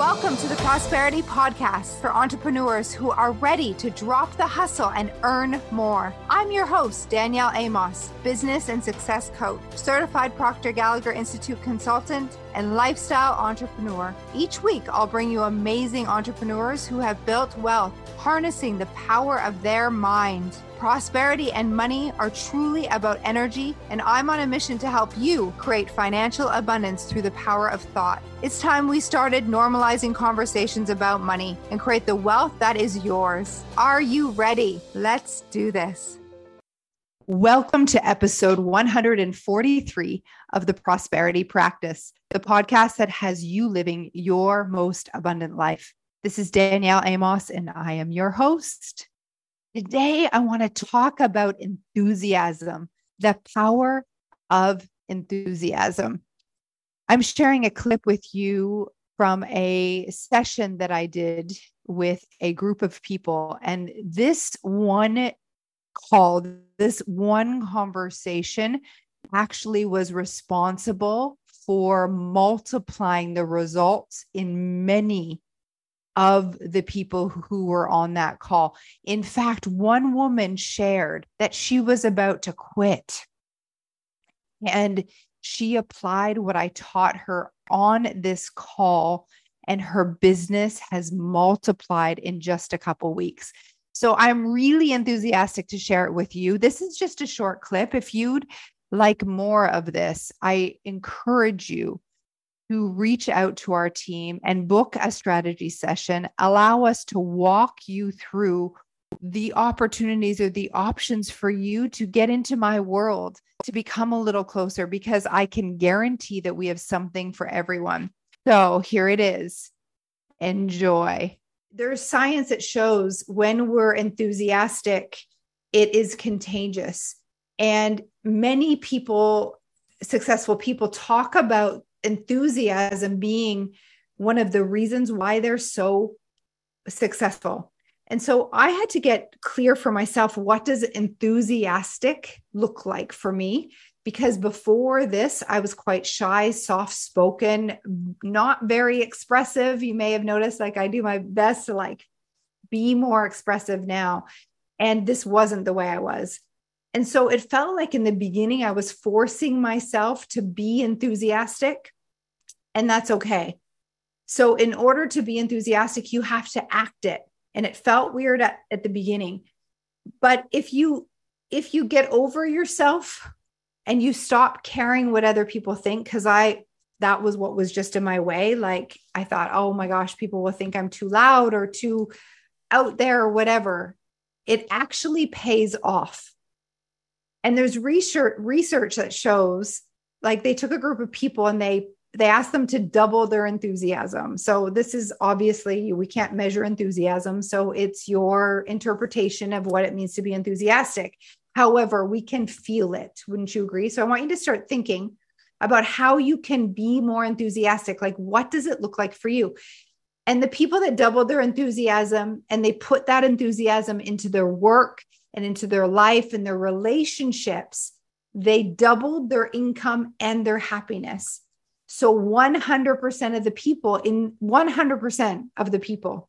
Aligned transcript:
Welcome 0.00 0.38
to 0.38 0.48
the 0.48 0.56
Prosperity 0.56 1.20
Podcast 1.20 2.00
for 2.00 2.10
entrepreneurs 2.10 2.90
who 2.90 3.10
are 3.10 3.32
ready 3.32 3.74
to 3.74 3.90
drop 3.90 4.34
the 4.38 4.46
hustle 4.46 4.88
and 4.88 5.12
earn 5.22 5.60
more. 5.70 6.14
I'm 6.30 6.50
your 6.50 6.64
host, 6.64 7.10
Danielle 7.10 7.52
Amos, 7.54 8.08
business 8.24 8.70
and 8.70 8.82
success 8.82 9.30
coach, 9.36 9.60
certified 9.74 10.34
Proctor 10.38 10.72
Gallagher 10.72 11.12
Institute 11.12 11.60
consultant, 11.62 12.38
and 12.54 12.76
lifestyle 12.76 13.34
entrepreneur. 13.34 14.14
Each 14.34 14.62
week, 14.62 14.84
I'll 14.88 15.06
bring 15.06 15.30
you 15.30 15.42
amazing 15.42 16.06
entrepreneurs 16.06 16.86
who 16.86 16.98
have 16.98 17.26
built 17.26 17.54
wealth, 17.58 17.92
harnessing 18.16 18.78
the 18.78 18.86
power 18.86 19.42
of 19.42 19.60
their 19.60 19.90
mind. 19.90 20.56
Prosperity 20.80 21.52
and 21.52 21.76
money 21.76 22.10
are 22.18 22.30
truly 22.30 22.86
about 22.86 23.20
energy, 23.22 23.76
and 23.90 24.00
I'm 24.00 24.30
on 24.30 24.40
a 24.40 24.46
mission 24.46 24.78
to 24.78 24.88
help 24.88 25.12
you 25.18 25.52
create 25.58 25.90
financial 25.90 26.48
abundance 26.48 27.04
through 27.04 27.20
the 27.20 27.32
power 27.32 27.70
of 27.70 27.82
thought. 27.82 28.22
It's 28.40 28.62
time 28.62 28.88
we 28.88 28.98
started 28.98 29.44
normalizing 29.44 30.14
conversations 30.14 30.88
about 30.88 31.20
money 31.20 31.58
and 31.70 31.78
create 31.78 32.06
the 32.06 32.16
wealth 32.16 32.58
that 32.60 32.78
is 32.78 33.04
yours. 33.04 33.62
Are 33.76 34.00
you 34.00 34.30
ready? 34.30 34.80
Let's 34.94 35.42
do 35.50 35.70
this. 35.70 36.16
Welcome 37.26 37.84
to 37.84 38.08
episode 38.08 38.58
143 38.58 40.22
of 40.54 40.64
the 40.64 40.72
Prosperity 40.72 41.44
Practice, 41.44 42.14
the 42.30 42.40
podcast 42.40 42.96
that 42.96 43.10
has 43.10 43.44
you 43.44 43.68
living 43.68 44.10
your 44.14 44.64
most 44.64 45.10
abundant 45.12 45.58
life. 45.58 45.92
This 46.24 46.38
is 46.38 46.50
Danielle 46.50 47.02
Amos, 47.04 47.50
and 47.50 47.68
I 47.68 47.92
am 47.92 48.10
your 48.10 48.30
host. 48.30 49.08
Today, 49.74 50.28
I 50.32 50.40
want 50.40 50.62
to 50.62 50.84
talk 50.84 51.20
about 51.20 51.60
enthusiasm, 51.60 52.88
the 53.20 53.38
power 53.54 54.04
of 54.50 54.84
enthusiasm. 55.08 56.22
I'm 57.08 57.22
sharing 57.22 57.64
a 57.64 57.70
clip 57.70 58.04
with 58.04 58.34
you 58.34 58.88
from 59.16 59.44
a 59.44 60.10
session 60.10 60.78
that 60.78 60.90
I 60.90 61.06
did 61.06 61.52
with 61.86 62.24
a 62.40 62.52
group 62.52 62.82
of 62.82 63.00
people. 63.02 63.58
And 63.62 63.92
this 64.04 64.56
one 64.62 65.30
call, 65.94 66.44
this 66.78 66.98
one 67.06 67.64
conversation 67.64 68.80
actually 69.32 69.84
was 69.84 70.12
responsible 70.12 71.38
for 71.64 72.08
multiplying 72.08 73.34
the 73.34 73.44
results 73.44 74.26
in 74.34 74.84
many 74.84 75.40
of 76.20 76.58
the 76.60 76.82
people 76.82 77.30
who 77.30 77.64
were 77.64 77.88
on 77.88 78.12
that 78.12 78.38
call. 78.38 78.76
In 79.04 79.22
fact, 79.22 79.66
one 79.66 80.12
woman 80.12 80.54
shared 80.54 81.26
that 81.38 81.54
she 81.54 81.80
was 81.80 82.04
about 82.04 82.42
to 82.42 82.52
quit. 82.52 83.24
And 84.66 85.04
she 85.40 85.76
applied 85.76 86.36
what 86.36 86.56
I 86.56 86.68
taught 86.74 87.16
her 87.16 87.50
on 87.70 88.06
this 88.16 88.50
call, 88.50 89.28
and 89.66 89.80
her 89.80 90.04
business 90.04 90.78
has 90.90 91.10
multiplied 91.10 92.18
in 92.18 92.42
just 92.42 92.74
a 92.74 92.78
couple 92.78 93.14
weeks. 93.14 93.50
So 93.94 94.14
I'm 94.18 94.52
really 94.52 94.92
enthusiastic 94.92 95.68
to 95.68 95.78
share 95.78 96.04
it 96.04 96.12
with 96.12 96.36
you. 96.36 96.58
This 96.58 96.82
is 96.82 96.98
just 96.98 97.22
a 97.22 97.26
short 97.26 97.62
clip. 97.62 97.94
If 97.94 98.12
you'd 98.12 98.46
like 98.92 99.24
more 99.24 99.66
of 99.66 99.90
this, 99.90 100.32
I 100.42 100.74
encourage 100.84 101.70
you 101.70 101.98
to 102.70 102.88
reach 102.90 103.28
out 103.28 103.56
to 103.56 103.72
our 103.72 103.90
team 103.90 104.38
and 104.44 104.68
book 104.68 104.96
a 105.00 105.10
strategy 105.10 105.68
session, 105.68 106.28
allow 106.38 106.84
us 106.84 107.04
to 107.04 107.18
walk 107.18 107.88
you 107.88 108.12
through 108.12 108.72
the 109.20 109.52
opportunities 109.54 110.40
or 110.40 110.48
the 110.50 110.70
options 110.72 111.30
for 111.30 111.50
you 111.50 111.88
to 111.88 112.06
get 112.06 112.30
into 112.30 112.56
my 112.56 112.78
world, 112.78 113.40
to 113.64 113.72
become 113.72 114.12
a 114.12 114.20
little 114.20 114.44
closer, 114.44 114.86
because 114.86 115.26
I 115.26 115.46
can 115.46 115.78
guarantee 115.78 116.40
that 116.42 116.56
we 116.56 116.68
have 116.68 116.80
something 116.80 117.32
for 117.32 117.48
everyone. 117.48 118.10
So 118.46 118.78
here 118.78 119.08
it 119.08 119.18
is. 119.18 119.72
Enjoy. 120.38 121.36
There's 121.72 122.00
science 122.00 122.50
that 122.50 122.62
shows 122.62 123.24
when 123.26 123.68
we're 123.68 123.94
enthusiastic, 123.94 125.18
it 125.72 125.94
is 125.94 126.14
contagious. 126.14 127.16
And 127.58 128.02
many 128.22 128.76
people, 128.76 129.60
successful 130.02 130.54
people, 130.54 130.88
talk 130.88 131.34
about 131.34 131.84
enthusiasm 132.02 133.18
being 133.18 133.74
one 134.16 134.38
of 134.38 134.52
the 134.52 134.64
reasons 134.64 135.10
why 135.10 135.40
they're 135.40 135.58
so 135.58 136.14
successful. 136.88 137.72
And 138.06 138.20
so 138.20 138.50
I 138.52 138.70
had 138.70 138.90
to 138.90 139.00
get 139.00 139.36
clear 139.40 139.76
for 139.76 139.92
myself 139.92 140.36
what 140.36 140.64
does 140.64 140.82
enthusiastic 140.82 142.42
look 142.52 142.84
like 142.84 143.12
for 143.12 143.32
me 143.32 143.72
because 144.04 144.36
before 144.36 145.06
this 145.06 145.44
I 145.48 145.60
was 145.60 145.74
quite 145.74 146.06
shy, 146.06 146.50
soft-spoken, 146.50 147.78
not 148.22 148.64
very 148.64 149.00
expressive. 149.00 149.82
You 149.82 149.94
may 149.94 150.12
have 150.12 150.24
noticed 150.24 150.58
like 150.58 150.76
I 150.76 150.88
do 150.88 151.02
my 151.02 151.18
best 151.18 151.66
to 151.66 151.74
like 151.74 152.04
be 152.70 152.94
more 152.94 153.26
expressive 153.26 153.86
now 153.86 154.26
and 154.78 155.06
this 155.06 155.24
wasn't 155.24 155.64
the 155.64 155.72
way 155.72 155.88
I 155.88 155.98
was. 155.98 156.40
And 156.92 157.06
so 157.06 157.28
it 157.28 157.48
felt 157.48 157.76
like 157.76 157.94
in 157.94 158.04
the 158.04 158.12
beginning, 158.12 158.64
I 158.64 158.72
was 158.72 158.90
forcing 158.90 159.60
myself 159.60 160.26
to 160.28 160.42
be 160.42 160.82
enthusiastic, 160.82 161.92
and 162.74 162.90
that's 162.90 163.10
okay. 163.10 163.58
So, 164.26 164.54
in 164.54 164.74
order 164.74 165.06
to 165.08 165.22
be 165.22 165.38
enthusiastic, 165.38 166.12
you 166.12 166.22
have 166.22 166.48
to 166.50 166.64
act 166.72 167.04
it. 167.04 167.20
And 167.54 167.66
it 167.66 167.76
felt 167.76 168.14
weird 168.14 168.40
at, 168.40 168.58
at 168.70 168.82
the 168.82 168.88
beginning. 168.88 169.42
But 170.20 170.44
if 170.52 170.72
you 170.72 171.08
if 171.50 171.74
you 171.74 171.84
get 171.84 172.10
over 172.10 172.46
yourself 172.46 173.28
and 173.86 174.00
you 174.00 174.12
stop 174.12 174.62
caring 174.62 175.10
what 175.10 175.24
other 175.24 175.44
people 175.44 175.74
think, 175.74 176.04
because 176.04 176.26
I 176.26 176.64
that 177.00 177.22
was 177.22 177.36
what 177.36 177.56
was 177.56 177.72
just 177.72 177.96
in 177.96 178.04
my 178.04 178.20
way. 178.20 178.54
Like 178.54 178.98
I 179.14 179.24
thought, 179.24 179.50
oh 179.52 179.72
my 179.72 179.86
gosh, 179.86 180.16
people 180.16 180.42
will 180.42 180.52
think 180.52 180.76
I'm 180.76 180.90
too 180.90 181.08
loud 181.08 181.54
or 181.54 181.66
too 181.66 182.08
out 182.70 182.98
there 182.98 183.22
or 183.22 183.32
whatever. 183.32 183.96
It 184.46 184.66
actually 184.70 185.26
pays 185.26 185.76
off 185.82 186.32
and 187.42 187.56
there's 187.56 187.78
research 187.78 188.34
research 188.38 188.96
that 188.96 189.12
shows 189.12 189.82
like 190.22 190.42
they 190.42 190.54
took 190.54 190.72
a 190.72 190.78
group 190.78 191.00
of 191.00 191.12
people 191.12 191.46
and 191.46 191.60
they 191.60 191.88
they 192.16 192.26
asked 192.26 192.50
them 192.50 192.66
to 192.66 192.80
double 192.80 193.28
their 193.28 193.46
enthusiasm. 193.46 194.36
So 194.36 194.68
this 194.68 194.94
is 194.94 195.12
obviously 195.20 195.92
we 195.92 196.06
can't 196.06 196.34
measure 196.34 196.64
enthusiasm, 196.64 197.40
so 197.42 197.70
it's 197.70 198.08
your 198.08 198.64
interpretation 198.66 199.52
of 199.52 199.66
what 199.66 199.84
it 199.84 199.94
means 199.94 200.14
to 200.14 200.22
be 200.22 200.32
enthusiastic. 200.32 201.16
However, 201.54 202.04
we 202.04 202.22
can 202.22 202.46
feel 202.46 202.94
it. 202.94 203.20
Wouldn't 203.28 203.54
you 203.54 203.64
agree? 203.64 203.88
So 203.88 204.02
I 204.02 204.08
want 204.08 204.22
you 204.22 204.28
to 204.30 204.36
start 204.36 204.68
thinking 204.68 205.16
about 205.60 205.84
how 205.84 206.16
you 206.16 206.38
can 206.38 206.68
be 206.68 207.00
more 207.00 207.24
enthusiastic. 207.24 208.00
Like 208.00 208.16
what 208.16 208.50
does 208.50 208.66
it 208.66 208.80
look 208.80 208.98
like 208.98 209.14
for 209.14 209.28
you? 209.28 209.56
And 210.26 210.42
the 210.42 210.48
people 210.48 210.80
that 210.80 210.96
doubled 210.96 211.28
their 211.28 211.40
enthusiasm 211.40 212.44
and 212.48 212.64
they 212.64 212.72
put 212.72 213.06
that 213.06 213.24
enthusiasm 213.24 214.00
into 214.00 214.28
their 214.28 214.46
work 214.46 215.02
and 215.34 215.44
into 215.44 215.66
their 215.66 215.86
life 215.86 216.32
and 216.32 216.46
their 216.46 216.58
relationships, 216.58 217.92
they 218.34 218.62
doubled 218.62 219.30
their 219.30 219.48
income 219.52 220.14
and 220.20 220.46
their 220.46 220.58
happiness. 220.58 221.40
So 221.86 222.14
100% 222.14 223.36
of 223.36 223.44
the 223.44 223.50
people 223.50 223.96
in 223.96 224.34
100% 224.42 225.48
of 225.56 225.70
the 225.72 225.80
people 225.80 226.28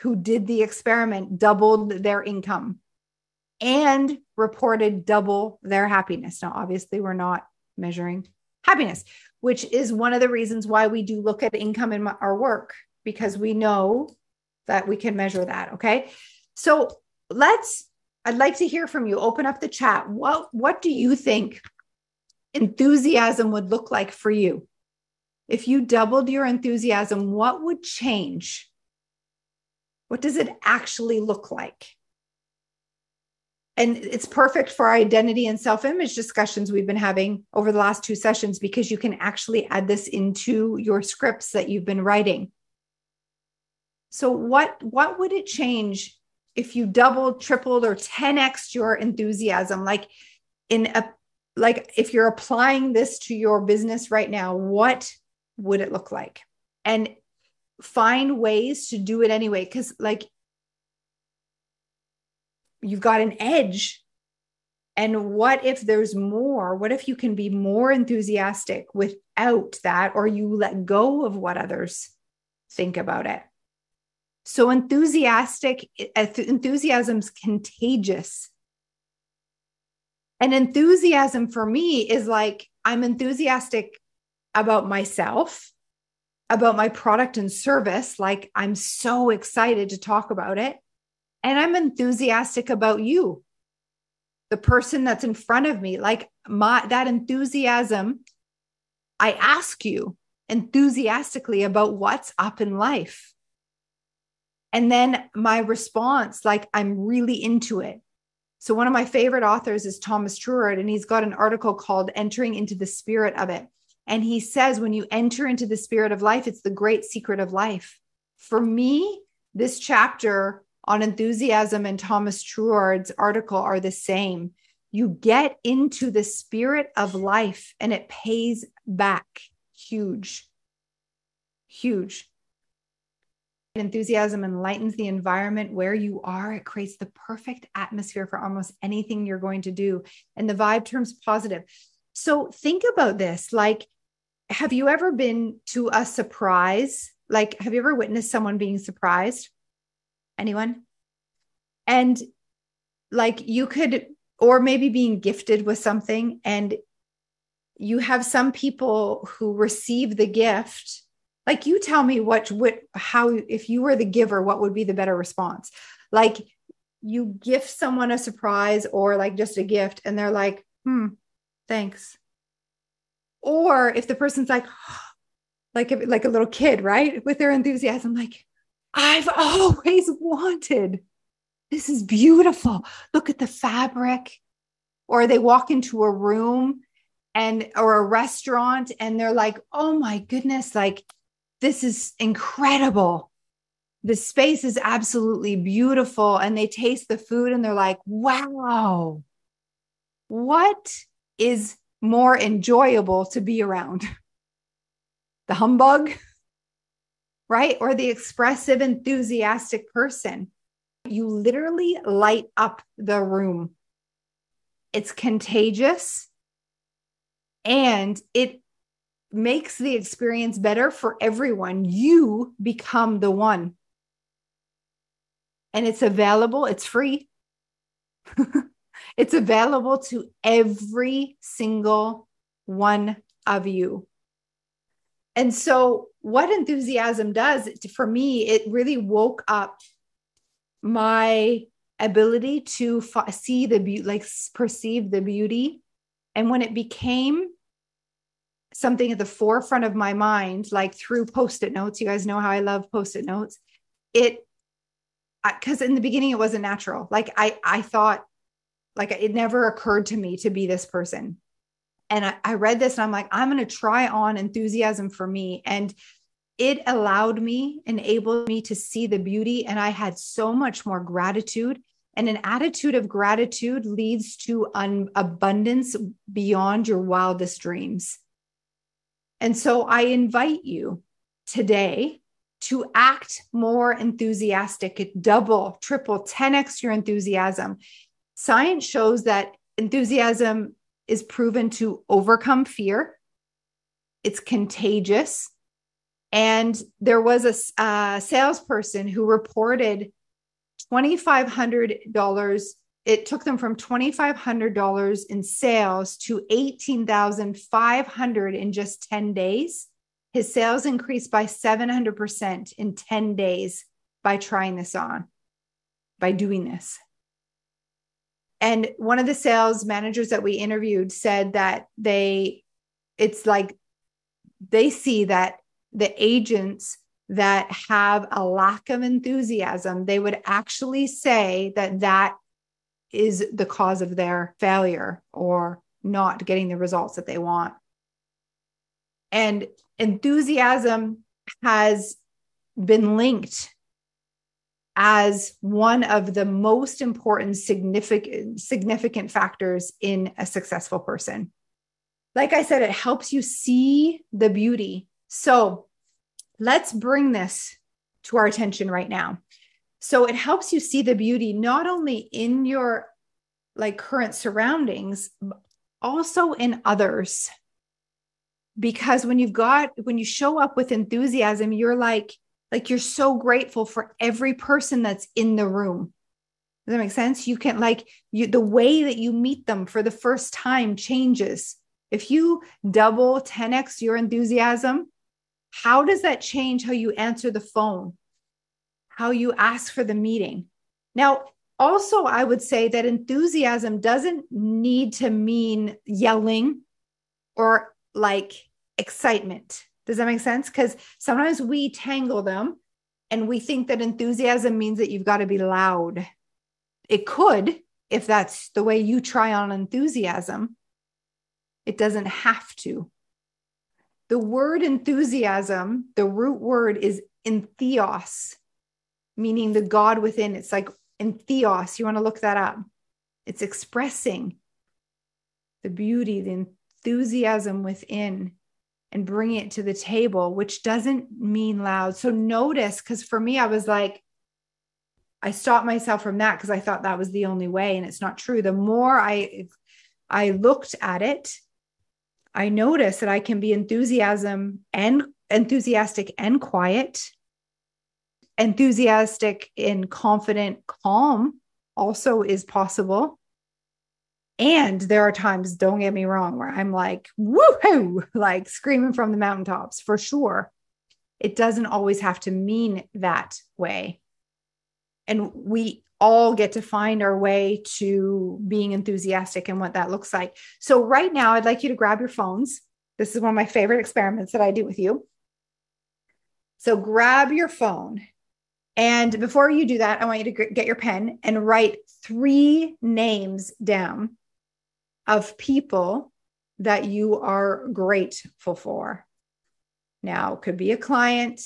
who 0.00 0.16
did 0.16 0.46
the 0.46 0.62
experiment 0.62 1.38
doubled 1.38 1.90
their 1.90 2.22
income 2.22 2.78
and 3.60 4.18
reported 4.36 5.04
double 5.04 5.58
their 5.62 5.86
happiness. 5.86 6.42
Now, 6.42 6.52
obviously, 6.54 7.00
we're 7.00 7.14
not 7.14 7.46
measuring 7.76 8.26
happiness, 8.64 9.04
which 9.40 9.64
is 9.64 9.92
one 9.92 10.12
of 10.12 10.20
the 10.20 10.28
reasons 10.28 10.66
why 10.66 10.88
we 10.88 11.02
do 11.02 11.20
look 11.20 11.42
at 11.42 11.54
income 11.54 11.92
in 11.92 12.06
our 12.06 12.36
work 12.36 12.74
because 13.04 13.38
we 13.38 13.54
know 13.54 14.08
that 14.66 14.86
we 14.86 14.96
can 14.96 15.16
measure 15.16 15.44
that. 15.44 15.74
Okay. 15.74 16.10
So 16.54 16.90
let's 17.30 17.88
I'd 18.24 18.38
like 18.38 18.58
to 18.58 18.68
hear 18.68 18.86
from 18.86 19.06
you. 19.06 19.18
Open 19.18 19.46
up 19.46 19.60
the 19.60 19.68
chat. 19.68 20.08
What 20.08 20.48
what 20.52 20.80
do 20.82 20.90
you 20.90 21.16
think 21.16 21.60
enthusiasm 22.54 23.50
would 23.50 23.70
look 23.70 23.90
like 23.90 24.12
for 24.12 24.30
you? 24.30 24.68
If 25.48 25.68
you 25.68 25.84
doubled 25.84 26.28
your 26.28 26.46
enthusiasm, 26.46 27.32
what 27.32 27.62
would 27.62 27.82
change? 27.82 28.70
What 30.08 30.20
does 30.20 30.36
it 30.36 30.54
actually 30.64 31.20
look 31.20 31.50
like? 31.50 31.86
And 33.76 33.96
it's 33.96 34.26
perfect 34.26 34.70
for 34.70 34.86
our 34.86 34.94
identity 34.94 35.46
and 35.46 35.58
self 35.58 35.84
image 35.84 36.14
discussions 36.14 36.70
we've 36.70 36.86
been 36.86 36.96
having 36.96 37.44
over 37.54 37.72
the 37.72 37.78
last 37.78 38.04
two 38.04 38.14
sessions 38.14 38.58
because 38.58 38.90
you 38.90 38.98
can 38.98 39.14
actually 39.14 39.66
add 39.68 39.88
this 39.88 40.06
into 40.06 40.76
your 40.78 41.02
scripts 41.02 41.52
that 41.52 41.68
you've 41.68 41.86
been 41.86 42.02
writing. 42.02 42.52
So, 44.10 44.30
what, 44.30 44.76
what 44.82 45.18
would 45.18 45.32
it 45.32 45.46
change 45.46 46.14
if 46.54 46.76
you 46.76 46.86
doubled, 46.86 47.40
tripled, 47.40 47.84
or 47.84 47.94
10x 47.94 48.74
your 48.74 48.94
enthusiasm, 48.94 49.84
like 49.84 50.08
in 50.68 50.86
a 50.86 51.12
like 51.54 51.92
if 51.96 52.14
you're 52.14 52.28
applying 52.28 52.92
this 52.92 53.18
to 53.20 53.34
your 53.34 53.60
business 53.60 54.10
right 54.10 54.30
now, 54.30 54.56
what 54.56 55.12
would 55.58 55.80
it 55.80 55.92
look 55.92 56.10
like? 56.10 56.40
And 56.84 57.10
find 57.80 58.38
ways 58.38 58.88
to 58.88 58.98
do 58.98 59.22
it 59.22 59.30
anyway. 59.30 59.66
Cause 59.66 59.94
like 59.98 60.22
you've 62.80 63.00
got 63.00 63.20
an 63.20 63.36
edge. 63.40 64.02
And 64.96 65.30
what 65.32 65.64
if 65.64 65.80
there's 65.80 66.14
more? 66.14 66.74
What 66.76 66.92
if 66.92 67.08
you 67.08 67.16
can 67.16 67.34
be 67.34 67.48
more 67.48 67.90
enthusiastic 67.90 68.86
without 68.94 69.76
that, 69.84 70.12
or 70.14 70.26
you 70.26 70.54
let 70.54 70.84
go 70.84 71.24
of 71.24 71.36
what 71.36 71.56
others 71.56 72.10
think 72.70 72.96
about 72.96 73.26
it. 73.26 73.42
So 74.44 74.70
enthusiastic 74.70 75.88
enthusiasm's 76.16 77.30
contagious. 77.30 78.50
And 80.40 80.52
enthusiasm 80.52 81.48
for 81.48 81.64
me 81.64 82.10
is 82.10 82.26
like 82.26 82.68
I'm 82.84 83.04
enthusiastic 83.04 84.00
about 84.54 84.88
myself, 84.88 85.72
about 86.50 86.76
my 86.76 86.88
product 86.88 87.36
and 87.36 87.50
service. 87.50 88.18
Like 88.18 88.50
I'm 88.54 88.74
so 88.74 89.30
excited 89.30 89.90
to 89.90 90.00
talk 90.00 90.30
about 90.30 90.58
it. 90.58 90.76
And 91.44 91.58
I'm 91.58 91.76
enthusiastic 91.76 92.70
about 92.70 93.02
you, 93.02 93.42
the 94.50 94.56
person 94.56 95.04
that's 95.04 95.24
in 95.24 95.34
front 95.34 95.66
of 95.66 95.80
me. 95.80 95.98
Like 95.98 96.28
my 96.48 96.84
that 96.88 97.06
enthusiasm, 97.06 98.20
I 99.20 99.32
ask 99.32 99.84
you 99.84 100.16
enthusiastically 100.48 101.62
about 101.62 101.96
what's 101.96 102.34
up 102.38 102.60
in 102.60 102.76
life. 102.76 103.32
And 104.72 104.90
then 104.90 105.24
my 105.34 105.58
response, 105.58 106.44
like 106.44 106.68
I'm 106.72 106.98
really 106.98 107.42
into 107.42 107.80
it. 107.80 108.00
So, 108.58 108.74
one 108.74 108.86
of 108.86 108.92
my 108.92 109.04
favorite 109.04 109.42
authors 109.42 109.84
is 109.86 109.98
Thomas 109.98 110.38
Troward, 110.38 110.78
and 110.78 110.88
he's 110.88 111.04
got 111.04 111.24
an 111.24 111.34
article 111.34 111.74
called 111.74 112.10
Entering 112.14 112.54
into 112.54 112.74
the 112.74 112.86
Spirit 112.86 113.34
of 113.36 113.50
It. 113.50 113.66
And 114.06 114.24
he 114.24 114.40
says, 114.40 114.80
when 114.80 114.92
you 114.92 115.06
enter 115.10 115.46
into 115.46 115.66
the 115.66 115.76
spirit 115.76 116.12
of 116.12 116.22
life, 116.22 116.46
it's 116.46 116.62
the 116.62 116.70
great 116.70 117.04
secret 117.04 117.40
of 117.40 117.52
life. 117.52 117.98
For 118.36 118.60
me, 118.60 119.20
this 119.54 119.78
chapter 119.78 120.64
on 120.84 121.02
enthusiasm 121.02 121.86
and 121.86 121.98
Thomas 121.98 122.42
Troward's 122.42 123.12
article 123.16 123.58
are 123.58 123.80
the 123.80 123.92
same. 123.92 124.52
You 124.90 125.08
get 125.08 125.58
into 125.62 126.10
the 126.10 126.24
spirit 126.24 126.90
of 126.96 127.14
life 127.14 127.74
and 127.78 127.92
it 127.92 128.08
pays 128.08 128.64
back 128.86 129.26
huge, 129.74 130.48
huge. 131.68 132.28
Enthusiasm 133.74 134.44
enlightens 134.44 134.96
the 134.96 135.06
environment 135.06 135.72
where 135.72 135.94
you 135.94 136.20
are. 136.22 136.52
It 136.52 136.64
creates 136.64 136.98
the 136.98 137.06
perfect 137.06 137.66
atmosphere 137.74 138.26
for 138.26 138.38
almost 138.38 138.74
anything 138.82 139.24
you're 139.24 139.38
going 139.38 139.62
to 139.62 139.70
do. 139.70 140.02
And 140.36 140.48
the 140.48 140.54
vibe 140.54 140.84
turns 140.84 141.14
positive. 141.14 141.62
So 142.12 142.50
think 142.50 142.82
about 142.92 143.16
this. 143.16 143.52
Like, 143.52 143.86
have 144.50 144.74
you 144.74 144.88
ever 144.88 145.12
been 145.12 145.58
to 145.68 145.88
a 145.90 146.04
surprise? 146.04 147.12
Like, 147.30 147.58
have 147.62 147.72
you 147.72 147.80
ever 147.80 147.94
witnessed 147.94 148.30
someone 148.30 148.58
being 148.58 148.76
surprised? 148.78 149.48
Anyone? 150.38 150.82
And 151.86 152.20
like, 153.10 153.48
you 153.48 153.66
could, 153.66 154.06
or 154.38 154.60
maybe 154.60 154.90
being 154.90 155.20
gifted 155.20 155.64
with 155.64 155.78
something, 155.78 156.40
and 156.44 156.74
you 157.78 157.98
have 157.98 158.24
some 158.24 158.52
people 158.52 159.28
who 159.32 159.54
receive 159.54 160.16
the 160.16 160.26
gift. 160.26 161.01
Like, 161.46 161.66
you 161.66 161.80
tell 161.80 162.02
me 162.02 162.20
what, 162.20 162.50
what, 162.50 162.80
how, 162.94 163.30
if 163.30 163.68
you 163.68 163.82
were 163.82 163.96
the 163.96 164.04
giver, 164.04 164.42
what 164.42 164.60
would 164.60 164.74
be 164.74 164.84
the 164.84 164.94
better 164.94 165.16
response? 165.16 165.70
Like, 166.12 166.38
you 167.02 167.36
gift 167.40 167.68
someone 167.68 168.12
a 168.12 168.18
surprise 168.18 168.86
or 168.86 169.16
like 169.16 169.36
just 169.36 169.58
a 169.58 169.64
gift, 169.64 170.00
and 170.04 170.16
they're 170.16 170.30
like, 170.30 170.64
hmm, 170.84 171.08
thanks. 171.68 172.16
Or 173.42 173.88
if 173.88 174.06
the 174.06 174.14
person's 174.14 174.48
like, 174.48 174.66
like, 175.74 175.90
like 176.06 176.24
a 176.24 176.28
little 176.28 176.46
kid, 176.46 176.82
right? 176.82 177.24
With 177.24 177.38
their 177.38 177.50
enthusiasm, 177.50 178.14
like, 178.14 178.44
I've 178.94 179.28
always 179.36 180.08
wanted. 180.20 181.00
This 181.70 181.88
is 181.88 182.02
beautiful. 182.02 182.84
Look 183.14 183.30
at 183.30 183.38
the 183.38 183.46
fabric. 183.46 184.38
Or 185.08 185.26
they 185.26 185.38
walk 185.38 185.70
into 185.70 186.04
a 186.04 186.10
room 186.10 186.82
and 187.34 187.70
or 187.76 187.96
a 187.96 188.04
restaurant 188.06 188.92
and 189.00 189.18
they're 189.18 189.32
like, 189.32 189.58
"Oh 189.72 189.98
my 189.98 190.18
goodness, 190.18 190.74
like 190.74 191.02
this 191.62 191.82
is 191.82 192.12
incredible." 192.18 193.30
The 194.04 194.16
space 194.16 194.64
is 194.64 194.78
absolutely 194.82 195.56
beautiful 195.56 196.36
and 196.36 196.58
they 196.58 196.66
taste 196.66 197.08
the 197.08 197.16
food 197.16 197.52
and 197.52 197.64
they're 197.64 197.72
like, 197.72 198.00
"Wow. 198.04 199.22
What 200.28 200.94
is 201.38 201.76
more 202.00 202.36
enjoyable 202.36 203.26
to 203.26 203.40
be 203.40 203.62
around? 203.62 204.04
The 205.48 205.54
humbug, 205.54 206.12
right? 207.48 207.76
Or 207.80 207.94
the 207.94 208.08
expressive, 208.08 208.80
enthusiastic 208.80 209.92
person. 209.92 210.50
You 211.06 211.28
literally 211.28 211.98
light 212.02 212.46
up 212.56 212.80
the 212.96 213.20
room. 213.22 213.72
It's 214.94 215.12
contagious 215.12 216.30
and 217.66 218.18
it 218.32 218.61
makes 219.32 219.78
the 219.78 219.94
experience 219.94 220.58
better 220.58 220.90
for 220.90 221.16
everyone. 221.20 221.84
You 221.84 222.54
become 222.62 223.20
the 223.20 223.30
one. 223.30 223.74
And 225.74 225.86
it's 225.86 226.02
available, 226.02 226.66
it's 226.66 226.84
free. 226.84 227.28
It's 229.16 229.34
available 229.34 229.98
to 230.08 230.30
every 230.42 231.36
single 231.40 232.28
one 232.66 233.16
of 233.46 233.66
you. 233.66 234.06
And 235.34 235.52
so, 235.52 236.08
what 236.20 236.50
enthusiasm 236.50 237.32
does 237.32 237.68
for 237.94 238.06
me, 238.06 238.48
it 238.48 238.62
really 238.70 238.96
woke 238.96 239.42
up 239.48 239.80
my 240.82 241.62
ability 241.98 242.60
to 242.60 243.02
f- 243.14 243.34
see 243.34 243.66
the 243.66 243.80
beauty, 243.80 244.02
like 244.02 244.26
perceive 244.54 245.10
the 245.10 245.22
beauty. 245.22 245.82
And 246.34 246.50
when 246.50 246.62
it 246.62 246.74
became 246.74 247.48
something 248.74 249.12
at 249.12 249.18
the 249.18 249.24
forefront 249.24 249.84
of 249.84 249.94
my 249.94 250.12
mind, 250.12 250.70
like 250.72 250.94
through 250.94 251.26
post 251.26 251.62
it 251.62 251.72
notes, 251.72 252.00
you 252.00 252.06
guys 252.06 252.26
know 252.26 252.40
how 252.40 252.50
I 252.50 252.60
love 252.60 252.90
post 252.90 253.16
it 253.16 253.24
notes. 253.24 253.58
It, 254.14 254.46
because 255.44 255.82
in 255.82 255.94
the 255.94 256.00
beginning 256.00 256.30
it 256.30 256.38
wasn't 256.38 256.62
natural. 256.62 257.08
Like 257.10 257.30
I, 257.36 257.58
I 257.64 257.82
thought 257.82 258.24
like 258.94 259.10
it 259.10 259.34
never 259.34 259.68
occurred 259.68 260.06
to 260.06 260.16
me 260.16 260.36
to 260.38 260.50
be 260.50 260.66
this 260.66 260.86
person. 260.86 261.38
And 262.10 262.26
I, 262.26 262.34
I 262.44 262.54
read 262.54 262.78
this 262.78 262.94
and 262.94 263.04
I'm 263.04 263.10
like, 263.10 263.28
I'm 263.30 263.50
going 263.50 263.64
to 263.64 263.76
try 263.76 264.06
on 264.06 264.36
enthusiasm 264.36 265.08
for 265.08 265.26
me. 265.26 265.62
And 265.64 265.94
it 266.58 266.82
allowed 266.86 267.40
me, 267.40 267.80
enabled 267.86 268.48
me 268.48 268.62
to 268.62 268.74
see 268.74 269.06
the 269.06 269.18
beauty. 269.18 269.64
And 269.64 269.80
I 269.80 269.88
had 269.88 270.18
so 270.18 270.52
much 270.52 270.84
more 270.84 271.00
gratitude. 271.00 271.80
And 272.14 272.28
an 272.28 272.40
attitude 272.44 272.94
of 272.94 273.08
gratitude 273.08 273.86
leads 273.86 274.36
to 274.38 274.68
an 274.74 275.08
abundance 275.14 275.96
beyond 276.30 276.86
your 276.86 277.00
wildest 277.00 277.60
dreams. 277.60 278.18
And 279.42 279.58
so 279.58 279.82
I 279.82 280.02
invite 280.02 280.64
you 280.64 281.02
today 281.48 282.20
to 282.62 282.88
act 282.94 283.42
more 283.52 283.92
enthusiastic, 283.92 285.10
double, 285.20 285.78
triple, 285.82 286.22
10x 286.22 286.80
your 286.80 286.92
enthusiasm 286.92 287.78
science 288.36 288.86
shows 288.86 289.24
that 289.24 289.56
enthusiasm 289.76 290.76
is 291.08 291.24
proven 291.24 291.70
to 291.70 292.04
overcome 292.08 292.64
fear, 292.64 293.18
it's 294.22 294.38
contagious. 294.38 295.50
And 296.30 296.80
there 297.00 297.20
was 297.20 297.44
a, 297.44 297.82
a 297.82 297.84
uh, 297.84 298.20
salesperson 298.20 299.08
who 299.08 299.24
reported 299.24 300.12
$2,500. 300.92 302.62
It 303.04 303.26
took 303.26 303.44
them 303.44 303.58
from 303.58 303.76
$2,500 303.76 305.20
in 305.28 305.42
sales 305.42 306.16
to 306.18 306.40
$18,500 306.50 308.58
in 308.58 308.72
just 308.72 309.10
10 309.10 309.34
days. 309.34 309.88
His 310.32 310.54
sales 310.54 310.86
increased 310.86 311.30
by 311.30 311.44
700% 311.46 312.72
in 312.78 312.94
10 312.94 313.36
days 313.36 313.84
by 314.22 314.36
trying 314.36 314.76
this 314.76 314.94
on, 314.94 315.24
by 316.20 316.30
doing 316.32 316.64
this. 316.64 316.98
And 318.60 318.90
one 318.96 319.18
of 319.18 319.26
the 319.26 319.34
sales 319.34 319.84
managers 319.84 320.28
that 320.28 320.44
we 320.44 320.52
interviewed 320.52 321.10
said 321.10 321.54
that 321.54 321.88
they, 321.98 322.62
it's 323.18 323.44
like 323.44 323.76
they 324.70 324.90
see 324.90 325.24
that 325.24 325.56
the 325.92 326.14
agents 326.16 326.98
that 327.28 327.72
have 327.88 328.28
a 328.30 328.44
lack 328.44 328.90
of 328.90 329.02
enthusiasm, 329.02 330.06
they 330.06 330.20
would 330.20 330.40
actually 330.44 331.08
say 331.08 331.72
that 331.74 331.98
that 332.00 332.36
is 333.12 333.44
the 333.52 333.66
cause 333.66 334.02
of 334.02 334.16
their 334.16 334.54
failure 334.58 335.22
or 335.32 335.80
not 336.02 336.44
getting 336.44 336.68
the 336.68 336.76
results 336.76 337.16
that 337.16 337.26
they 337.26 337.38
want. 337.38 337.74
And 339.30 339.68
enthusiasm 339.98 341.18
has 341.62 342.16
been 342.82 343.16
linked 343.16 343.74
as 344.94 345.54
one 345.60 346.04
of 346.04 346.34
the 346.34 346.44
most 346.44 347.00
important 347.00 347.56
significant 347.56 348.60
significant 348.60 349.30
factors 349.30 349.92
in 350.00 350.32
a 350.36 350.44
successful 350.44 350.98
person. 350.98 351.50
Like 352.34 352.52
i 352.52 352.62
said 352.62 352.82
it 352.82 352.90
helps 352.90 353.32
you 353.32 353.42
see 353.42 354.20
the 354.32 354.50
beauty. 354.50 355.06
So 355.28 355.86
let's 356.58 356.92
bring 356.92 357.32
this 357.32 357.74
to 358.24 358.36
our 358.36 358.46
attention 358.46 358.90
right 358.90 359.08
now 359.08 359.38
so 360.04 360.24
it 360.26 360.34
helps 360.34 360.72
you 360.72 360.80
see 360.80 361.02
the 361.02 361.14
beauty 361.14 361.52
not 361.52 361.86
only 361.86 362.28
in 362.32 362.66
your 362.66 363.06
like 363.76 363.96
current 363.96 364.34
surroundings 364.34 365.30
also 366.00 366.52
in 366.52 366.82
others 366.84 367.48
because 368.78 369.24
when 369.24 369.38
you've 369.38 369.52
got 369.52 369.90
when 370.02 370.18
you 370.18 370.24
show 370.24 370.58
up 370.58 370.76
with 370.76 370.92
enthusiasm 370.92 371.72
you're 371.72 371.96
like 371.96 372.32
Like 372.72 372.88
you're 372.88 372.98
so 372.98 373.36
grateful 373.36 373.84
for 373.84 374.16
every 374.18 374.54
person 374.54 375.02
that's 375.02 375.28
in 375.36 375.56
the 375.56 375.68
room. 375.68 376.14
Does 376.86 376.92
that 376.94 376.98
make 376.98 377.12
sense? 377.12 377.46
You 377.46 377.58
can 377.58 377.78
like 377.78 378.08
you 378.32 378.46
the 378.46 378.64
way 378.64 379.04
that 379.04 379.18
you 379.18 379.30
meet 379.32 379.66
them 379.66 379.84
for 379.84 380.02
the 380.02 380.10
first 380.10 380.54
time 380.54 380.96
changes. 380.96 381.76
If 382.10 382.30
you 382.30 382.62
double 382.90 383.40
10x 383.40 384.00
your 384.00 384.16
enthusiasm, 384.16 385.12
how 385.70 386.04
does 386.04 386.22
that 386.22 386.40
change 386.40 386.84
how 386.84 386.92
you 386.92 387.12
answer 387.12 387.50
the 387.50 387.60
phone? 387.60 388.16
How 389.16 389.30
you 389.30 389.52
ask 389.52 389.92
for 389.92 390.04
the 390.04 390.14
meeting? 390.14 390.66
Now, 391.14 391.44
also, 391.78 392.24
I 392.24 392.44
would 392.44 392.62
say 392.62 392.88
that 392.88 393.04
enthusiasm 393.04 394.00
doesn't 394.00 394.46
need 394.50 395.14
to 395.14 395.30
mean 395.30 395.96
yelling 396.04 396.82
or 397.56 397.94
like 398.14 398.52
excitement. 398.98 399.84
Does 400.06 400.16
that 400.16 400.26
make 400.26 400.40
sense? 400.40 400.68
Because 400.68 400.96
sometimes 401.18 401.60
we 401.60 401.90
tangle 401.90 402.42
them 402.42 402.78
and 403.30 403.48
we 403.48 403.60
think 403.60 403.88
that 403.88 404.02
enthusiasm 404.02 404.78
means 404.78 404.98
that 404.98 405.10
you've 405.10 405.24
got 405.24 405.38
to 405.38 405.46
be 405.46 405.58
loud. 405.58 406.26
It 407.08 407.26
could, 407.26 407.80
if 408.10 408.26
that's 408.26 408.70
the 408.70 408.84
way 408.84 408.98
you 408.98 409.20
try 409.20 409.52
on 409.52 409.72
enthusiasm. 409.72 410.76
It 411.84 411.98
doesn't 411.98 412.26
have 412.26 412.74
to. 412.76 413.10
The 414.28 414.38
word 414.38 414.82
enthusiasm, 414.82 416.10
the 416.14 416.26
root 416.26 416.60
word 416.60 416.96
is 416.98 417.22
entheos, 417.44 418.56
meaning 419.36 419.72
the 419.72 419.82
God 419.82 420.18
within. 420.18 420.56
It's 420.56 420.72
like 420.72 420.88
entheos. 421.20 421.98
You 421.98 422.04
want 422.04 422.16
to 422.16 422.22
look 422.22 422.40
that 422.40 422.56
up. 422.56 422.78
It's 423.46 423.62
expressing 423.62 424.56
the 425.82 425.90
beauty, 425.90 426.40
the 426.40 426.66
enthusiasm 427.04 427.82
within 427.82 428.52
and 429.10 429.26
bring 429.26 429.54
it 429.54 429.72
to 429.72 429.82
the 429.82 429.94
table, 429.94 430.54
which 430.54 430.82
doesn't 430.82 431.26
mean 431.38 431.82
loud. 431.82 432.16
So 432.16 432.30
notice, 432.30 433.00
because 433.00 433.22
for 433.22 433.38
me, 433.38 433.58
I 433.58 433.66
was 433.66 433.86
like, 433.86 434.22
I 435.42 435.50
stopped 435.50 435.84
myself 435.84 436.22
from 436.22 436.38
that 436.38 436.56
because 436.56 436.70
I 436.70 436.80
thought 436.80 437.02
that 437.02 437.18
was 437.18 437.30
the 437.30 437.46
only 437.46 437.68
way, 437.68 437.96
and 437.96 438.06
it's 438.06 438.20
not 438.20 438.38
true. 438.38 438.62
The 438.62 438.72
more 438.72 439.18
I 439.18 439.66
I 440.30 440.50
looked 440.50 440.94
at 441.02 441.20
it, 441.20 441.52
I 442.54 442.68
noticed 442.68 443.20
that 443.20 443.28
I 443.28 443.40
can 443.40 443.60
be 443.60 443.72
enthusiasm 443.72 444.80
and 444.92 445.24
enthusiastic 445.50 446.32
and 446.38 446.60
quiet, 446.60 447.22
enthusiastic 448.62 449.70
and 449.76 450.08
confident, 450.08 450.86
calm 450.86 451.60
also 451.96 452.42
is 452.42 452.64
possible. 452.64 453.38
And 454.58 455.00
there 455.00 455.22
are 455.22 455.32
times, 455.32 455.74
don't 455.74 456.00
get 456.00 456.14
me 456.14 456.24
wrong, 456.24 456.56
where 456.56 456.68
I'm 456.68 456.92
like, 456.92 457.28
woohoo, 457.38 458.26
like 458.34 458.68
screaming 458.68 459.12
from 459.12 459.32
the 459.32 459.38
mountaintops 459.38 460.00
for 460.00 460.16
sure. 460.16 460.70
It 461.40 461.56
doesn't 461.56 461.86
always 461.86 462.20
have 462.20 462.38
to 462.40 462.52
mean 462.52 463.02
that 463.14 463.58
way. 463.76 464.20
And 465.26 465.50
we 465.54 466.04
all 466.20 466.54
get 466.54 466.72
to 466.72 466.82
find 466.82 467.20
our 467.20 467.36
way 467.36 467.82
to 467.96 468.60
being 468.68 468.92
enthusiastic 468.92 469.68
and 469.68 469.80
what 469.80 469.94
that 469.94 470.10
looks 470.10 470.32
like. 470.32 470.56
So, 470.78 471.02
right 471.02 471.32
now, 471.32 471.54
I'd 471.54 471.64
like 471.64 471.82
you 471.82 471.88
to 471.88 471.96
grab 471.96 472.20
your 472.20 472.28
phones. 472.28 472.80
This 473.18 473.34
is 473.34 473.42
one 473.42 473.50
of 473.50 473.56
my 473.56 473.66
favorite 473.66 473.98
experiments 473.98 474.52
that 474.52 474.60
I 474.60 474.70
do 474.70 474.84
with 474.84 475.00
you. 475.00 475.26
So, 476.78 476.96
grab 476.96 477.50
your 477.50 477.68
phone. 477.68 478.20
And 478.96 479.38
before 479.40 479.70
you 479.70 479.86
do 479.86 479.98
that, 479.98 480.20
I 480.20 480.26
want 480.26 480.44
you 480.44 480.52
to 480.52 480.66
get 480.66 480.86
your 480.86 480.96
pen 480.96 481.38
and 481.42 481.66
write 481.66 481.98
three 482.22 482.96
names 483.00 483.72
down 483.82 484.36
of 485.26 485.56
people 485.56 486.32
that 486.80 487.06
you 487.06 487.40
are 487.40 487.88
grateful 487.88 488.74
for. 488.74 489.24
Now, 490.22 490.54
it 490.54 490.62
could 490.62 490.76
be 490.76 490.92
a 490.92 490.96
client, 490.96 491.60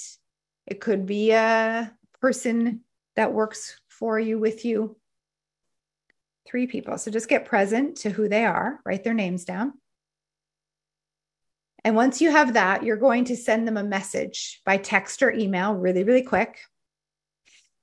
it 0.67 0.81
could 0.81 1.05
be 1.05 1.33
a 1.33 1.93
person 2.21 2.83
that 3.17 3.33
works 3.33 3.81
for 3.89 4.19
you 4.19 4.39
with 4.39 4.65
you. 4.65 4.97
Three 6.47 6.67
people. 6.67 6.97
So 6.97 7.11
just 7.11 7.29
get 7.29 7.45
present 7.45 7.97
to 7.99 8.11
who 8.11 8.29
they 8.29 8.45
are, 8.45 8.81
write 8.85 9.03
their 9.03 9.15
names 9.15 9.45
down. 9.45 9.75
And 11.83 11.97
once 11.97 12.21
you 12.21 12.31
have 12.31 12.55
that, 12.55 12.85
you're 12.85 12.97
going 12.97 13.25
to 13.27 13.37
send 13.37 13.67
them 13.67 13.77
a 13.77 13.85
message 13.85 14.61
by 14.65 14.77
text 14.77 15.23
or 15.23 15.33
email 15.33 15.75
really, 15.75 16.05
really 16.05 16.23
quick 16.23 16.59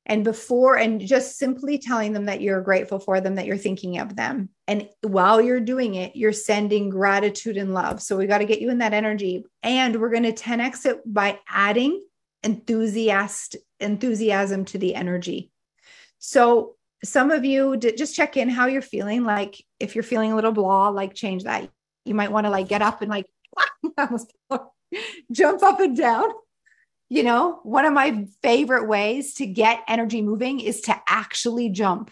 and 0.05 0.24
before 0.24 0.77
and 0.77 1.00
just 1.00 1.38
simply 1.38 1.77
telling 1.77 2.13
them 2.13 2.25
that 2.25 2.41
you're 2.41 2.62
grateful 2.62 3.00
for 3.00 3.22
them 3.22 3.36
that 3.36 3.45
you're 3.45 3.57
thinking 3.57 4.00
of 4.00 4.15
them. 4.15 4.50
And 4.67 4.89
while 5.01 5.41
you're 5.41 5.60
doing 5.60 5.95
it 5.95 6.15
you're 6.15 6.33
sending 6.33 6.89
gratitude 6.89 7.57
and 7.57 7.74
love. 7.74 8.01
So 8.01 8.17
we 8.17 8.27
got 8.27 8.39
to 8.39 8.45
get 8.45 8.62
you 8.62 8.69
in 8.69 8.79
that 8.79 8.93
energy. 8.93 9.45
And 9.62 10.00
we're 10.00 10.10
going 10.10 10.24
to 10.24 10.33
10x 10.33 10.86
it 10.86 11.01
by 11.05 11.39
adding 11.48 12.03
enthusiast 12.43 13.55
enthusiasm 13.79 14.65
to 14.65 14.77
the 14.77 14.95
energy. 14.95 15.51
So 16.19 16.75
some 17.03 17.31
of 17.31 17.43
you 17.43 17.77
just 17.77 18.15
check 18.15 18.38
in 18.38 18.50
how 18.50 18.67
you're 18.67 18.81
feeling. 18.81 19.24
Like 19.24 19.63
if 19.79 19.95
you're 19.95 20.03
feeling 20.03 20.31
a 20.31 20.36
little 20.36 20.51
blah 20.51 20.89
like 20.89 21.13
change 21.13 21.43
that. 21.43 21.69
You 22.05 22.15
might 22.15 22.31
want 22.31 22.45
to 22.45 22.50
like 22.50 22.67
get 22.67 22.81
up 22.81 23.01
and 23.01 23.10
like 23.10 23.25
jump 25.31 25.63
up 25.63 25.79
and 25.79 25.95
down 25.95 26.29
you 27.13 27.22
know, 27.22 27.60
one 27.62 27.86
of 27.86 27.93
my 27.93 28.25
favorite 28.41 28.88
ways 28.88 29.36
to 29.36 29.46
get 29.46 29.84
energy 29.88 30.24
moving 30.24 30.60
is 30.60 30.82
to 30.82 31.00
actually 31.08 31.70
jump, 31.70 32.10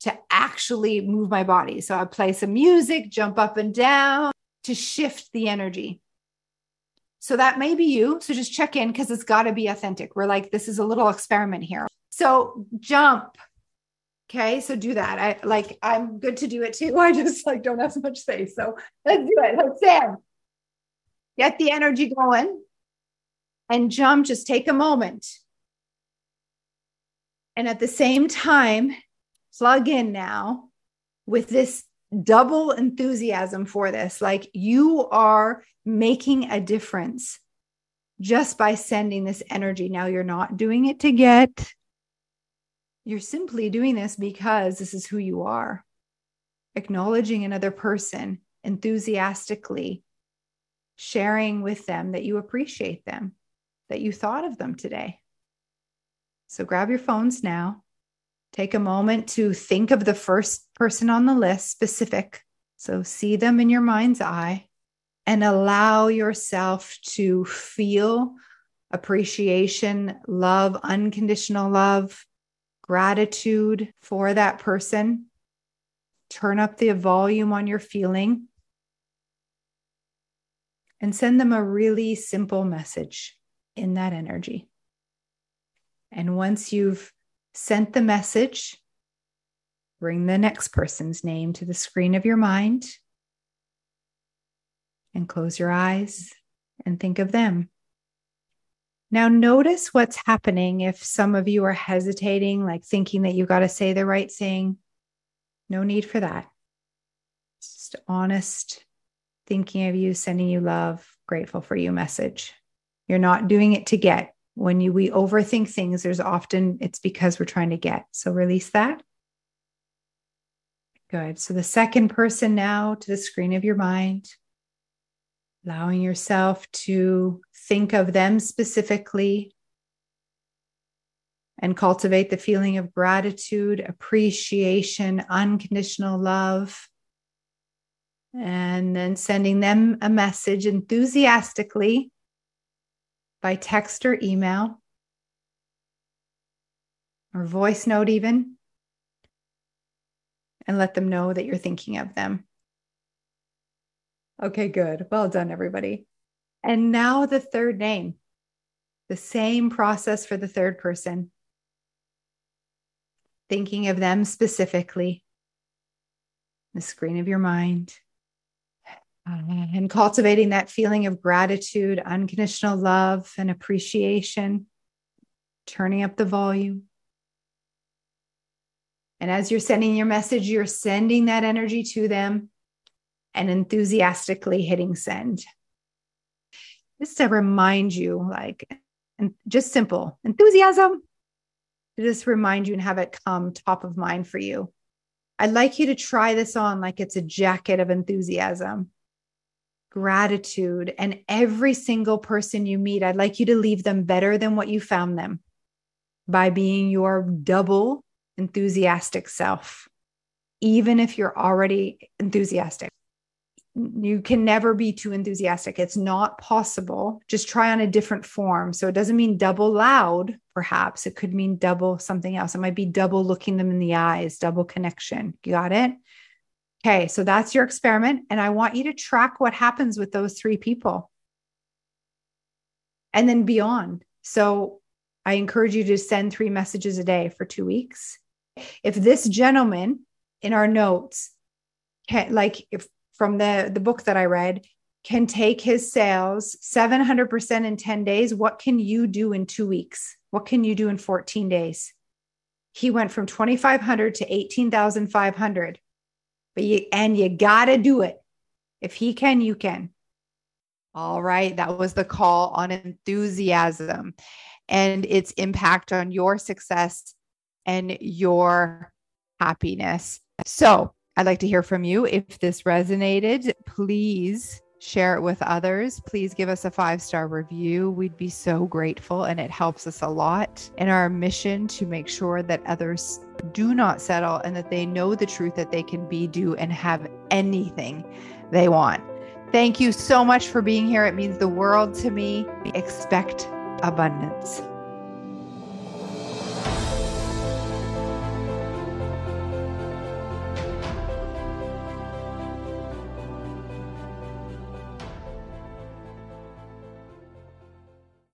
to 0.00 0.18
actually 0.32 1.00
move 1.00 1.30
my 1.30 1.44
body. 1.44 1.80
So 1.80 1.94
I 1.96 2.04
play 2.04 2.32
some 2.32 2.54
music, 2.54 3.08
jump 3.08 3.38
up 3.38 3.56
and 3.56 3.72
down 3.72 4.32
to 4.64 4.74
shift 4.74 5.30
the 5.32 5.48
energy. 5.48 6.00
So 7.20 7.36
that 7.36 7.60
may 7.60 7.76
be 7.76 7.84
you. 7.84 8.18
So 8.20 8.34
just 8.34 8.52
check 8.52 8.74
in 8.74 8.88
because 8.88 9.12
it's 9.12 9.22
got 9.22 9.44
to 9.44 9.52
be 9.52 9.68
authentic. 9.68 10.16
We're 10.16 10.26
like, 10.26 10.50
this 10.50 10.66
is 10.66 10.80
a 10.80 10.84
little 10.84 11.08
experiment 11.08 11.62
here. 11.62 11.86
So 12.10 12.66
jump. 12.80 13.38
Okay. 14.28 14.60
So 14.60 14.74
do 14.74 14.94
that. 14.94 15.20
I 15.20 15.46
like, 15.46 15.78
I'm 15.82 16.18
good 16.18 16.38
to 16.38 16.48
do 16.48 16.64
it 16.64 16.72
too. 16.72 16.98
I 16.98 17.12
just 17.12 17.46
like 17.46 17.62
don't 17.62 17.78
have 17.78 17.92
so 17.92 18.00
much 18.00 18.18
space. 18.18 18.56
So 18.56 18.76
let's 19.04 19.22
do 19.22 19.36
it. 19.36 19.56
Let's 19.56 19.78
stand. 19.78 20.16
Get 21.36 21.60
the 21.60 21.70
energy 21.70 22.12
going 22.12 22.58
and 23.70 23.90
jump, 23.90 24.26
just 24.26 24.46
take 24.46 24.68
a 24.68 24.72
moment. 24.72 25.26
And 27.56 27.68
at 27.68 27.80
the 27.80 27.88
same 27.88 28.28
time, 28.28 28.94
plug 29.56 29.88
in 29.88 30.12
now 30.12 30.68
with 31.26 31.48
this 31.48 31.84
double 32.22 32.70
enthusiasm 32.70 33.66
for 33.66 33.90
this. 33.90 34.20
Like 34.20 34.48
you 34.54 35.06
are 35.08 35.64
making 35.84 36.50
a 36.50 36.60
difference 36.60 37.38
just 38.20 38.58
by 38.58 38.74
sending 38.74 39.24
this 39.24 39.42
energy. 39.50 39.88
Now 39.88 40.06
you're 40.06 40.24
not 40.24 40.56
doing 40.56 40.86
it 40.86 41.00
to 41.00 41.12
get, 41.12 41.72
you're 43.04 43.20
simply 43.20 43.70
doing 43.70 43.94
this 43.94 44.16
because 44.16 44.78
this 44.78 44.92
is 44.92 45.06
who 45.06 45.18
you 45.18 45.42
are. 45.42 45.84
Acknowledging 46.74 47.44
another 47.44 47.70
person 47.70 48.40
enthusiastically, 48.64 50.02
sharing 50.96 51.62
with 51.62 51.86
them 51.86 52.12
that 52.12 52.24
you 52.24 52.36
appreciate 52.36 53.04
them 53.04 53.32
that 53.88 54.00
you 54.00 54.12
thought 54.12 54.44
of 54.44 54.58
them 54.58 54.74
today. 54.74 55.18
So 56.46 56.64
grab 56.64 56.90
your 56.90 56.98
phones 56.98 57.42
now. 57.42 57.82
Take 58.52 58.74
a 58.74 58.78
moment 58.78 59.28
to 59.30 59.52
think 59.52 59.90
of 59.90 60.04
the 60.04 60.14
first 60.14 60.66
person 60.74 61.10
on 61.10 61.26
the 61.26 61.34
list, 61.34 61.70
specific. 61.70 62.42
So 62.76 63.02
see 63.02 63.36
them 63.36 63.60
in 63.60 63.68
your 63.68 63.80
mind's 63.80 64.20
eye 64.20 64.68
and 65.26 65.44
allow 65.44 66.08
yourself 66.08 66.96
to 67.02 67.44
feel 67.44 68.34
appreciation, 68.90 70.16
love, 70.26 70.78
unconditional 70.82 71.70
love, 71.70 72.24
gratitude 72.82 73.92
for 74.00 74.32
that 74.32 74.58
person. 74.58 75.26
Turn 76.30 76.58
up 76.58 76.78
the 76.78 76.90
volume 76.90 77.52
on 77.52 77.66
your 77.66 77.78
feeling 77.78 78.48
and 81.00 81.14
send 81.14 81.40
them 81.40 81.52
a 81.52 81.62
really 81.62 82.14
simple 82.14 82.64
message 82.64 83.38
in 83.78 83.94
that 83.94 84.12
energy. 84.12 84.68
And 86.10 86.36
once 86.36 86.72
you've 86.72 87.12
sent 87.54 87.92
the 87.92 88.02
message, 88.02 88.76
bring 90.00 90.26
the 90.26 90.38
next 90.38 90.68
person's 90.68 91.24
name 91.24 91.52
to 91.54 91.64
the 91.64 91.74
screen 91.74 92.14
of 92.14 92.24
your 92.24 92.36
mind 92.36 92.86
and 95.14 95.28
close 95.28 95.58
your 95.58 95.70
eyes 95.70 96.32
and 96.84 96.98
think 96.98 97.18
of 97.18 97.32
them. 97.32 97.68
Now, 99.10 99.28
notice 99.28 99.94
what's 99.94 100.20
happening 100.26 100.82
if 100.82 101.02
some 101.02 101.34
of 101.34 101.48
you 101.48 101.64
are 101.64 101.72
hesitating, 101.72 102.64
like 102.64 102.84
thinking 102.84 103.22
that 103.22 103.34
you've 103.34 103.48
got 103.48 103.60
to 103.60 103.68
say 103.68 103.92
the 103.94 104.04
right 104.04 104.30
thing. 104.30 104.76
No 105.70 105.82
need 105.82 106.04
for 106.04 106.20
that. 106.20 106.46
Just 107.60 107.96
honest 108.06 108.84
thinking 109.46 109.88
of 109.88 109.94
you, 109.94 110.12
sending 110.12 110.48
you 110.48 110.60
love, 110.60 111.06
grateful 111.26 111.62
for 111.62 111.74
you 111.74 111.90
message. 111.90 112.52
You're 113.08 113.18
not 113.18 113.48
doing 113.48 113.72
it 113.72 113.86
to 113.86 113.96
get. 113.96 114.34
When 114.54 114.80
you 114.80 114.92
we 114.92 115.10
overthink 115.10 115.68
things, 115.68 116.02
there's 116.02 116.20
often 116.20 116.78
it's 116.80 116.98
because 116.98 117.38
we're 117.38 117.46
trying 117.46 117.70
to 117.70 117.76
get. 117.76 118.04
So 118.12 118.30
release 118.30 118.70
that. 118.70 119.02
Good. 121.10 121.38
So 121.38 121.54
the 121.54 121.62
second 121.62 122.08
person 122.08 122.54
now 122.54 122.94
to 122.94 123.10
the 123.10 123.16
screen 123.16 123.54
of 123.54 123.64
your 123.64 123.76
mind, 123.76 124.28
allowing 125.64 126.02
yourself 126.02 126.70
to 126.72 127.40
think 127.68 127.94
of 127.94 128.12
them 128.12 128.38
specifically, 128.40 129.54
and 131.60 131.76
cultivate 131.76 132.30
the 132.30 132.36
feeling 132.36 132.78
of 132.78 132.92
gratitude, 132.92 133.80
appreciation, 133.80 135.24
unconditional 135.30 136.18
love. 136.18 136.88
And 138.38 138.94
then 138.94 139.16
sending 139.16 139.60
them 139.60 139.96
a 140.02 140.10
message 140.10 140.66
enthusiastically 140.66 142.10
by 143.42 143.54
text 143.56 144.04
or 144.04 144.18
email 144.22 144.80
or 147.34 147.44
voice 147.44 147.86
note, 147.86 148.08
even, 148.08 148.56
and 150.66 150.78
let 150.78 150.94
them 150.94 151.08
know 151.08 151.32
that 151.32 151.44
you're 151.44 151.56
thinking 151.56 151.98
of 151.98 152.14
them. 152.14 152.44
Okay, 154.42 154.68
good. 154.68 155.06
Well 155.10 155.28
done, 155.28 155.50
everybody. 155.50 156.06
And 156.62 156.92
now 156.92 157.26
the 157.26 157.40
third 157.40 157.78
name, 157.78 158.14
the 159.08 159.16
same 159.16 159.70
process 159.70 160.26
for 160.26 160.36
the 160.36 160.48
third 160.48 160.78
person. 160.78 161.30
Thinking 163.48 163.88
of 163.88 163.98
them 163.98 164.24
specifically, 164.24 165.24
the 166.74 166.80
screen 166.80 167.18
of 167.18 167.28
your 167.28 167.38
mind, 167.38 167.94
uh, 169.28 169.66
and 169.74 169.90
cultivating 169.90 170.50
that 170.50 170.70
feeling 170.70 171.06
of 171.06 171.20
gratitude, 171.20 171.98
unconditional 171.98 172.76
love, 172.78 173.30
and 173.36 173.50
appreciation, 173.50 174.66
turning 175.66 176.02
up 176.02 176.16
the 176.16 176.24
volume. 176.24 176.84
And 179.20 179.30
as 179.30 179.50
you're 179.50 179.60
sending 179.60 179.96
your 179.96 180.06
message, 180.06 180.48
you're 180.48 180.66
sending 180.66 181.26
that 181.26 181.44
energy 181.44 181.82
to 181.82 182.08
them 182.08 182.50
and 183.34 183.50
enthusiastically 183.50 184.62
hitting 184.62 184.94
send. 184.94 185.44
Just 187.00 187.18
to 187.18 187.26
remind 187.26 187.94
you, 187.94 188.26
like, 188.28 188.66
and 189.18 189.34
just 189.46 189.72
simple 189.72 190.18
enthusiasm, 190.24 191.02
to 191.96 192.02
just 192.02 192.26
remind 192.26 192.68
you 192.68 192.74
and 192.74 192.82
have 192.82 192.98
it 192.98 193.18
come 193.24 193.52
top 193.52 193.84
of 193.84 193.96
mind 193.96 194.26
for 194.26 194.38
you. 194.38 194.72
I'd 195.38 195.52
like 195.52 195.78
you 195.78 195.86
to 195.86 195.94
try 195.94 196.34
this 196.34 196.56
on 196.56 196.80
like 196.80 196.98
it's 196.98 197.16
a 197.16 197.22
jacket 197.22 197.78
of 197.80 197.90
enthusiasm, 197.90 198.90
gratitude, 199.90 200.94
and 200.98 201.20
every 201.28 201.74
single 201.74 202.18
person 202.18 202.66
you 202.66 202.78
meet, 202.78 203.02
I'd 203.02 203.16
like 203.16 203.40
you 203.40 203.46
to 203.46 203.56
leave 203.56 203.82
them 203.82 204.04
better 204.04 204.38
than 204.38 204.56
what 204.56 204.68
you 204.68 204.80
found 204.80 205.18
them 205.18 205.40
by 206.26 206.50
being 206.50 206.90
your 206.90 207.22
double 207.22 208.04
enthusiastic 208.36 209.28
self, 209.28 209.88
even 210.60 211.00
if 211.00 211.18
you're 211.18 211.36
already 211.36 212.10
enthusiastic. 212.20 212.90
You 213.74 214.22
can 214.22 214.44
never 214.44 214.74
be 214.74 214.92
too 214.92 215.12
enthusiastic. 215.12 215.78
It's 215.78 215.96
not 215.96 216.38
possible. 216.38 217.20
Just 217.28 217.48
try 217.48 217.70
on 217.70 217.80
a 217.80 217.86
different 217.86 218.26
form. 218.26 218.72
So 218.72 218.88
it 218.88 218.92
doesn't 218.92 219.14
mean 219.16 219.38
double 219.38 219.72
loud, 219.72 220.36
perhaps. 220.52 221.06
It 221.06 221.14
could 221.14 221.32
mean 221.32 221.58
double 221.58 221.98
something 221.98 222.36
else. 222.36 222.56
It 222.56 222.60
might 222.60 222.74
be 222.74 222.86
double 222.86 223.24
looking 223.24 223.56
them 223.56 223.70
in 223.70 223.78
the 223.78 223.94
eyes, 223.94 224.38
double 224.38 224.64
connection. 224.64 225.34
You 225.44 225.52
got 225.52 225.70
it? 225.70 225.92
Okay, 226.84 227.08
so 227.08 227.24
that's 227.24 227.54
your 227.54 227.64
experiment. 227.64 228.26
And 228.30 228.40
I 228.40 228.50
want 228.50 228.76
you 228.76 228.84
to 228.84 228.92
track 228.92 229.40
what 229.40 229.52
happens 229.52 229.98
with 229.98 230.12
those 230.12 230.38
three 230.38 230.56
people 230.56 231.10
and 233.12 233.28
then 233.28 233.44
beyond. 233.44 234.04
So 234.22 234.80
I 235.26 235.34
encourage 235.34 235.74
you 235.74 235.84
to 235.84 235.98
send 235.98 236.32
three 236.32 236.50
messages 236.50 236.98
a 236.98 237.04
day 237.04 237.30
for 237.36 237.44
two 237.44 237.64
weeks 237.64 238.18
if 238.82 238.94
this 238.94 239.28
gentleman 239.28 240.00
in 240.42 240.52
our 240.52 240.68
notes 240.68 241.30
can 242.08 242.32
like 242.32 242.66
if 242.70 242.86
from 243.14 243.38
the 243.38 243.70
the 243.72 243.80
book 243.80 244.04
that 244.04 244.16
i 244.16 244.24
read 244.24 244.64
can 245.04 245.26
take 245.26 245.60
his 245.60 245.92
sales 245.92 246.56
700% 246.60 247.64
in 247.64 247.76
10 247.76 248.04
days 248.04 248.34
what 248.34 248.58
can 248.58 248.78
you 248.78 249.06
do 249.06 249.32
in 249.32 249.46
2 249.46 249.66
weeks 249.66 250.16
what 250.30 250.46
can 250.46 250.64
you 250.64 250.74
do 250.74 250.88
in 250.88 250.98
14 250.98 251.48
days 251.48 251.92
he 252.72 252.90
went 252.90 253.10
from 253.10 253.26
2500 253.26 254.14
to 254.16 254.32
18500 254.32 255.78
but 256.58 256.64
you 256.64 256.86
and 256.92 257.16
you 257.16 257.28
got 257.28 257.66
to 257.66 257.78
do 257.78 258.02
it 258.02 258.20
if 258.80 258.94
he 258.94 259.14
can 259.14 259.40
you 259.40 259.54
can 259.54 259.90
all 260.92 261.22
right 261.22 261.56
that 261.56 261.78
was 261.78 261.94
the 261.94 262.04
call 262.04 262.48
on 262.48 262.72
enthusiasm 262.72 264.12
and 264.68 265.06
its 265.06 265.30
impact 265.32 265.92
on 265.92 266.10
your 266.10 266.36
success 266.36 267.14
and 267.68 267.96
your 268.00 268.92
happiness. 269.38 270.20
So 270.46 270.92
I'd 271.16 271.26
like 271.26 271.40
to 271.40 271.46
hear 271.46 271.62
from 271.62 271.84
you. 271.84 272.06
If 272.06 272.38
this 272.38 272.62
resonated, 272.62 273.52
please 273.66 274.60
share 274.78 275.16
it 275.16 275.20
with 275.20 275.40
others. 275.42 276.00
Please 276.00 276.34
give 276.34 276.48
us 276.48 276.64
a 276.64 276.70
five 276.70 277.02
star 277.02 277.26
review. 277.26 277.90
We'd 277.90 278.16
be 278.16 278.28
so 278.28 278.66
grateful, 278.66 279.24
and 279.24 279.40
it 279.40 279.50
helps 279.50 279.86
us 279.86 280.02
a 280.02 280.08
lot 280.08 280.70
in 280.78 280.88
our 280.88 281.08
mission 281.08 281.66
to 281.68 281.86
make 281.86 282.08
sure 282.08 282.42
that 282.42 282.62
others 282.66 283.20
do 283.52 283.74
not 283.74 284.00
settle 284.00 284.36
and 284.38 284.56
that 284.56 284.70
they 284.70 284.86
know 284.86 285.14
the 285.14 285.26
truth 285.26 285.54
that 285.56 285.70
they 285.70 285.82
can 285.82 286.08
be, 286.08 286.26
do, 286.26 286.54
and 286.56 286.72
have 286.72 287.10
anything 287.30 288.04
they 288.50 288.68
want. 288.68 289.02
Thank 289.52 289.80
you 289.80 289.92
so 289.92 290.24
much 290.24 290.48
for 290.48 290.60
being 290.60 290.86
here. 290.86 291.06
It 291.06 291.14
means 291.14 291.38
the 291.38 291.48
world 291.48 291.94
to 291.96 292.10
me. 292.10 292.46
Expect 292.74 293.48
abundance. 293.82 294.60